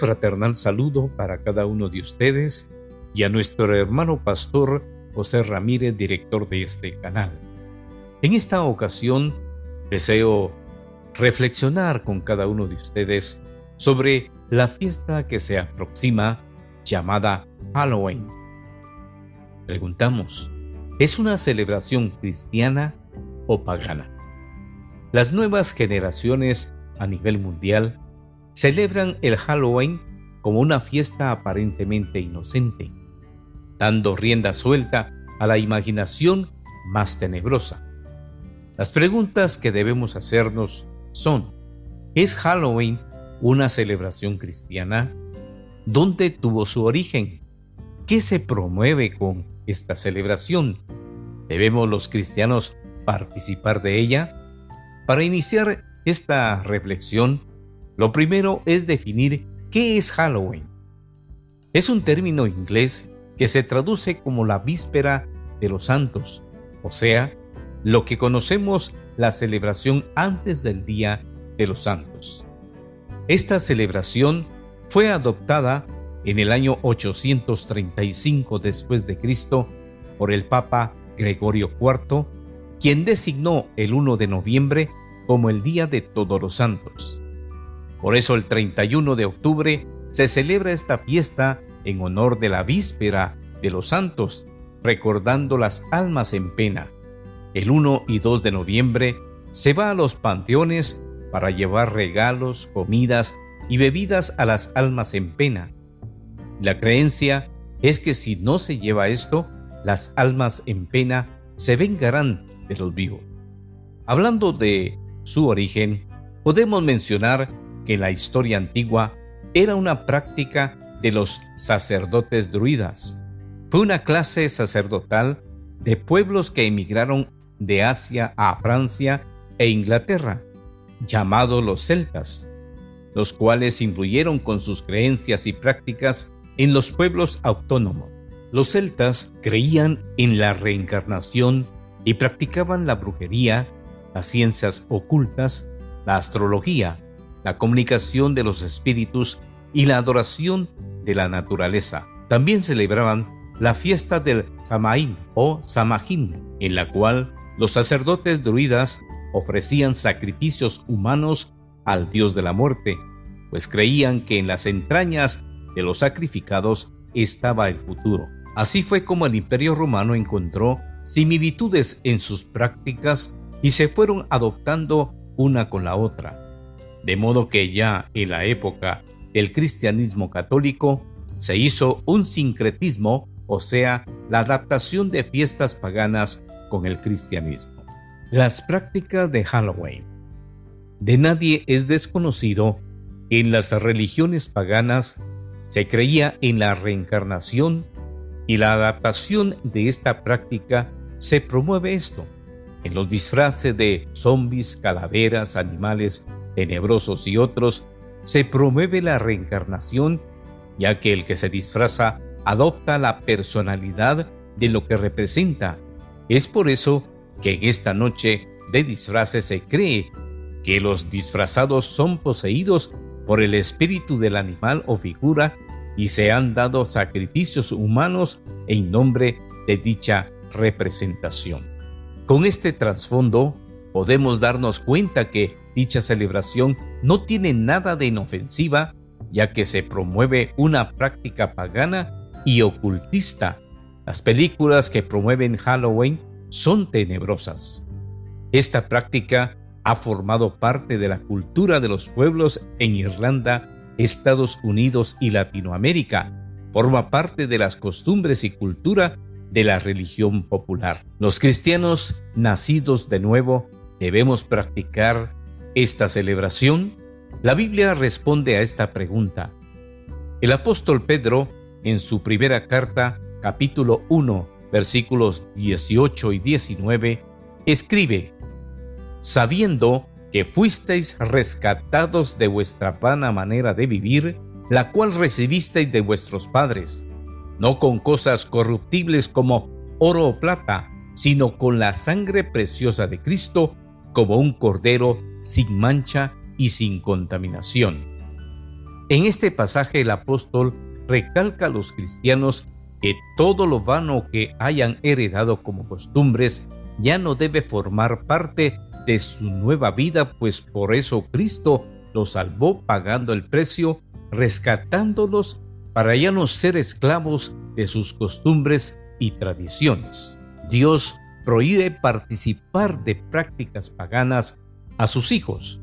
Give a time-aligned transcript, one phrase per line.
[0.00, 2.70] fraternal saludo para cada uno de ustedes
[3.14, 4.82] y a nuestro hermano pastor
[5.14, 7.38] José Ramírez, director de este canal.
[8.22, 9.34] En esta ocasión
[9.90, 10.52] deseo
[11.14, 13.42] reflexionar con cada uno de ustedes
[13.76, 16.40] sobre la fiesta que se aproxima
[16.84, 18.26] llamada Halloween.
[19.66, 20.50] Preguntamos,
[20.98, 22.94] ¿es una celebración cristiana
[23.46, 24.10] o pagana?
[25.12, 27.98] Las nuevas generaciones a nivel mundial
[28.60, 30.02] celebran el Halloween
[30.42, 32.92] como una fiesta aparentemente inocente,
[33.78, 36.50] dando rienda suelta a la imaginación
[36.92, 37.90] más tenebrosa.
[38.76, 41.54] Las preguntas que debemos hacernos son,
[42.14, 43.00] ¿es Halloween
[43.40, 45.10] una celebración cristiana?
[45.86, 47.40] ¿Dónde tuvo su origen?
[48.06, 50.82] ¿Qué se promueve con esta celebración?
[51.48, 54.34] ¿Debemos los cristianos participar de ella?
[55.06, 57.48] Para iniciar esta reflexión,
[58.00, 60.66] lo primero es definir qué es Halloween.
[61.74, 65.28] Es un término inglés que se traduce como la víspera
[65.60, 66.42] de los santos,
[66.82, 67.36] o sea,
[67.84, 71.22] lo que conocemos la celebración antes del Día
[71.58, 72.46] de los Santos.
[73.28, 74.46] Esta celebración
[74.88, 75.84] fue adoptada
[76.24, 79.68] en el año 835 después de Cristo
[80.16, 82.24] por el Papa Gregorio IV,
[82.80, 84.88] quien designó el 1 de noviembre
[85.26, 87.19] como el Día de Todos los Santos.
[88.02, 93.36] Por eso el 31 de octubre se celebra esta fiesta en honor de la víspera
[93.62, 94.46] de los santos,
[94.82, 96.88] recordando las almas en pena.
[97.54, 99.16] El 1 y 2 de noviembre
[99.50, 103.34] se va a los panteones para llevar regalos, comidas
[103.68, 105.72] y bebidas a las almas en pena.
[106.60, 107.50] La creencia
[107.82, 109.46] es que si no se lleva esto,
[109.84, 113.20] las almas en pena se vengarán de los vivos.
[114.06, 116.06] Hablando de su origen,
[116.42, 117.50] podemos mencionar
[117.84, 119.14] que la historia antigua
[119.54, 123.24] era una práctica de los sacerdotes druidas.
[123.70, 125.42] Fue una clase sacerdotal
[125.80, 129.24] de pueblos que emigraron de Asia a Francia
[129.58, 130.42] e Inglaterra,
[131.06, 132.50] llamados los celtas,
[133.14, 138.08] los cuales influyeron con sus creencias y prácticas en los pueblos autónomos.
[138.52, 141.66] Los celtas creían en la reencarnación
[142.04, 143.68] y practicaban la brujería,
[144.14, 145.70] las ciencias ocultas,
[146.06, 146.98] la astrología,
[147.44, 149.40] la comunicación de los espíritus
[149.72, 150.68] y la adoración
[151.04, 152.06] de la naturaleza.
[152.28, 153.24] También celebraban
[153.58, 159.00] la fiesta del Samaín o Samhain, en la cual los sacerdotes druidas
[159.32, 162.96] ofrecían sacrificios humanos al dios de la muerte,
[163.50, 165.42] pues creían que en las entrañas
[165.74, 168.28] de los sacrificados estaba el futuro.
[168.56, 175.14] Así fue como el imperio romano encontró similitudes en sus prácticas y se fueron adoptando
[175.36, 176.49] una con la otra
[177.04, 179.02] de modo que ya en la época
[179.32, 181.02] del cristianismo católico
[181.36, 187.82] se hizo un sincretismo, o sea, la adaptación de fiestas paganas con el cristianismo.
[188.30, 190.04] Las prácticas de Halloween.
[191.00, 192.78] De nadie es desconocido
[193.30, 195.22] en las religiones paganas
[195.68, 197.86] se creía en la reencarnación
[198.48, 202.26] y la adaptación de esta práctica se promueve esto.
[202.82, 207.86] En los disfraces de zombies, calaveras, animales tenebrosos y otros,
[208.22, 210.20] se promueve la reencarnación,
[210.78, 215.78] ya que el que se disfraza adopta la personalidad de lo que representa.
[216.28, 217.04] Es por eso
[217.42, 220.10] que en esta noche de disfraces se cree
[220.62, 222.94] que los disfrazados son poseídos
[223.26, 225.56] por el espíritu del animal o figura
[225.96, 231.66] y se han dado sacrificios humanos en nombre de dicha representación.
[232.26, 233.54] Con este trasfondo
[233.92, 238.94] podemos darnos cuenta que Dicha celebración no tiene nada de inofensiva,
[239.32, 242.06] ya que se promueve una práctica pagana
[242.44, 243.56] y ocultista.
[244.04, 246.20] Las películas que promueven Halloween
[246.50, 247.88] son tenebrosas.
[248.52, 255.16] Esta práctica ha formado parte de la cultura de los pueblos en Irlanda, Estados Unidos
[255.18, 256.30] y Latinoamérica.
[256.74, 259.16] Forma parte de las costumbres y cultura
[259.50, 261.06] de la religión popular.
[261.18, 265.39] Los cristianos nacidos de nuevo debemos practicar
[265.74, 266.96] esta celebración?
[267.42, 269.52] La Biblia responde a esta pregunta.
[270.40, 271.48] El apóstol Pedro,
[271.84, 277.22] en su primera carta, capítulo 1, versículos 18 y 19,
[277.66, 278.32] escribe,
[279.20, 284.38] sabiendo que fuisteis rescatados de vuestra vana manera de vivir,
[284.70, 287.04] la cual recibisteis de vuestros padres,
[287.58, 293.74] no con cosas corruptibles como oro o plata, sino con la sangre preciosa de Cristo,
[294.12, 298.04] como un cordero sin mancha y sin contaminación.
[299.08, 300.72] En este pasaje el apóstol
[301.08, 302.66] recalca a los cristianos
[303.00, 309.18] que todo lo vano que hayan heredado como costumbres ya no debe formar parte de
[309.18, 314.00] su nueva vida, pues por eso Cristo los salvó pagando el precio,
[314.30, 320.38] rescatándolos para ya no ser esclavos de sus costumbres y tradiciones.
[320.70, 324.59] Dios prohíbe participar de prácticas paganas
[325.00, 325.80] a sus hijos.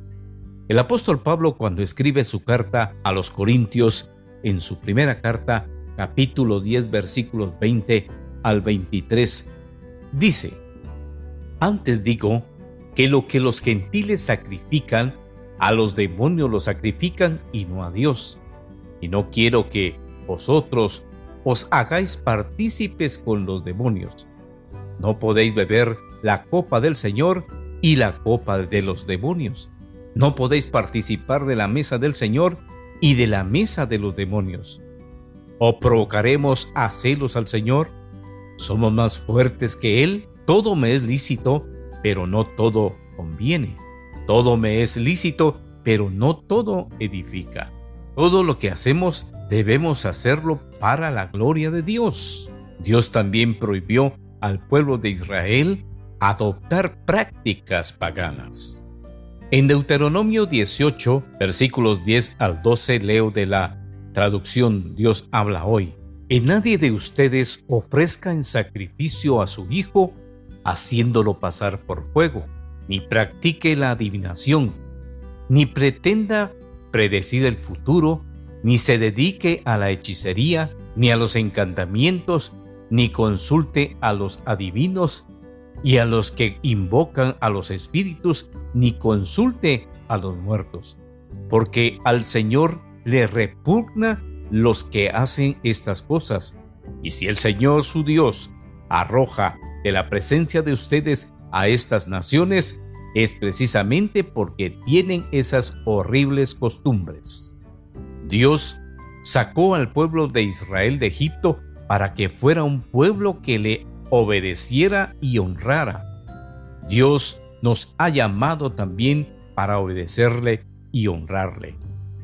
[0.68, 4.12] El apóstol Pablo cuando escribe su carta a los Corintios,
[4.44, 5.66] en su primera carta,
[5.96, 8.08] capítulo 10, versículos 20
[8.44, 9.50] al 23,
[10.12, 10.54] dice,
[11.60, 12.44] Antes digo
[12.94, 15.16] que lo que los gentiles sacrifican,
[15.58, 18.38] a los demonios lo sacrifican y no a Dios.
[19.02, 19.96] Y no quiero que
[20.28, 21.08] vosotros
[21.44, 24.28] os hagáis partícipes con los demonios.
[25.00, 27.46] No podéis beber la copa del Señor
[27.82, 29.70] y la copa de los demonios.
[30.16, 32.58] No podéis participar de la mesa del Señor
[33.02, 34.82] y de la mesa de los demonios.
[35.60, 37.90] ¿O provocaremos a celos al Señor?
[38.58, 40.28] ¿Somos más fuertes que Él?
[40.46, 41.66] Todo me es lícito,
[42.02, 43.76] pero no todo conviene.
[44.26, 47.72] Todo me es lícito, pero no todo edifica.
[48.16, 52.50] Todo lo que hacemos debemos hacerlo para la gloria de Dios.
[52.80, 55.86] Dios también prohibió al pueblo de Israel
[56.20, 58.86] adoptar prácticas paganas.
[59.52, 63.82] En Deuteronomio 18, versículos 10 al 12 leo de la
[64.14, 65.94] traducción Dios habla hoy.
[66.30, 70.14] En nadie de ustedes ofrezca en sacrificio a su hijo
[70.66, 72.44] haciéndolo pasar por fuego,
[72.90, 74.74] ni practique la adivinación,
[75.48, 76.52] ni pretenda
[76.92, 78.26] predecir el futuro,
[78.64, 82.54] ni se dedique a la hechicería, ni a los encantamientos,
[82.90, 85.28] ni consulte a los adivinos
[85.84, 91.00] y a los que invocan a los espíritus, ni consulte a los muertos,
[91.50, 96.58] porque al Señor le repugna los que hacen estas cosas.
[97.04, 98.50] Y si el Señor su Dios
[98.90, 102.82] arroja de la presencia de ustedes a estas naciones,
[103.16, 107.58] es precisamente porque tienen esas horribles costumbres.
[108.28, 108.78] Dios
[109.24, 115.16] sacó al pueblo de Israel de Egipto para que fuera un pueblo que le obedeciera
[115.22, 116.04] y honrara.
[116.88, 121.76] Dios nos ha llamado también para obedecerle y honrarle.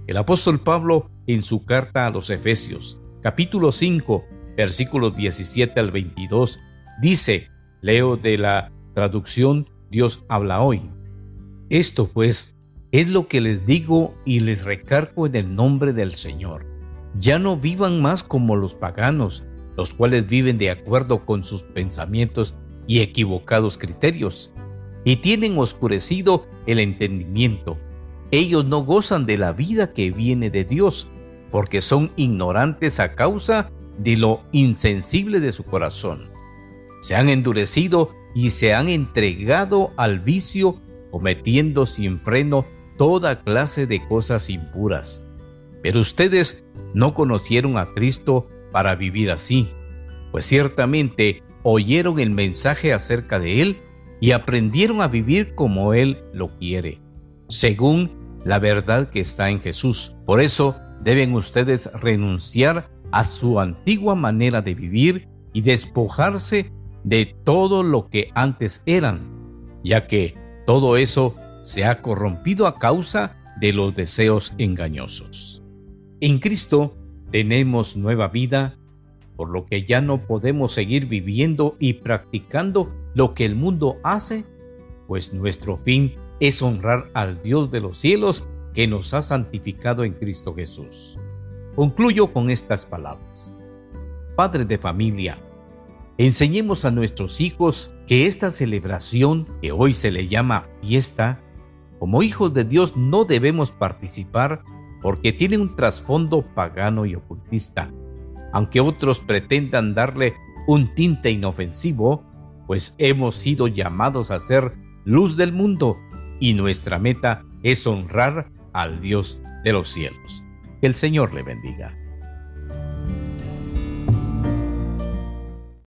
[0.08, 4.24] El apóstol Pablo en su carta a los Efesios, capítulo 5,
[4.58, 6.60] versículos 17 al 22,
[7.02, 7.50] dice,
[7.82, 10.82] leo de la traducción Dios habla hoy.
[11.70, 12.58] Esto pues
[12.92, 16.66] es lo que les digo y les recargo en el nombre del Señor.
[17.16, 22.56] Ya no vivan más como los paganos, los cuales viven de acuerdo con sus pensamientos
[22.88, 24.54] y equivocados criterios,
[25.04, 27.78] y tienen oscurecido el entendimiento.
[28.32, 31.10] Ellos no gozan de la vida que viene de Dios,
[31.52, 36.30] porque son ignorantes a causa de lo insensible de su corazón.
[37.02, 40.78] Se han endurecido y se han entregado al vicio,
[41.12, 42.66] cometiendo sin freno
[42.98, 45.28] toda clase de cosas impuras.
[45.84, 49.70] Pero ustedes no conocieron a Cristo para vivir así,
[50.34, 53.78] pues ciertamente oyeron el mensaje acerca de Él
[54.20, 57.00] y aprendieron a vivir como Él lo quiere,
[57.48, 58.12] según
[58.44, 60.18] la verdad que está en Jesús.
[60.26, 67.84] Por eso deben ustedes renunciar a su antigua manera de vivir y despojarse de todo
[67.84, 73.96] lo que antes eran, ya que todo eso se ha corrompido a causa de los
[73.96, 75.64] deseos engañosos.
[76.22, 76.98] En Cristo
[77.34, 78.78] tenemos nueva vida,
[79.36, 84.46] por lo que ya no podemos seguir viviendo y practicando lo que el mundo hace,
[85.08, 90.14] pues nuestro fin es honrar al Dios de los cielos que nos ha santificado en
[90.14, 91.18] Cristo Jesús.
[91.76, 93.58] Concluyo con estas palabras.
[94.36, 95.36] Padre de familia,
[96.20, 101.42] Enseñemos a nuestros hijos que esta celebración, que hoy se le llama fiesta,
[101.98, 104.64] como hijos de Dios no debemos participar
[105.04, 107.92] porque tiene un trasfondo pagano y ocultista.
[108.54, 110.34] Aunque otros pretendan darle
[110.66, 112.24] un tinte inofensivo,
[112.66, 115.98] pues hemos sido llamados a ser luz del mundo
[116.40, 120.46] y nuestra meta es honrar al Dios de los cielos.
[120.80, 122.03] Que el Señor le bendiga.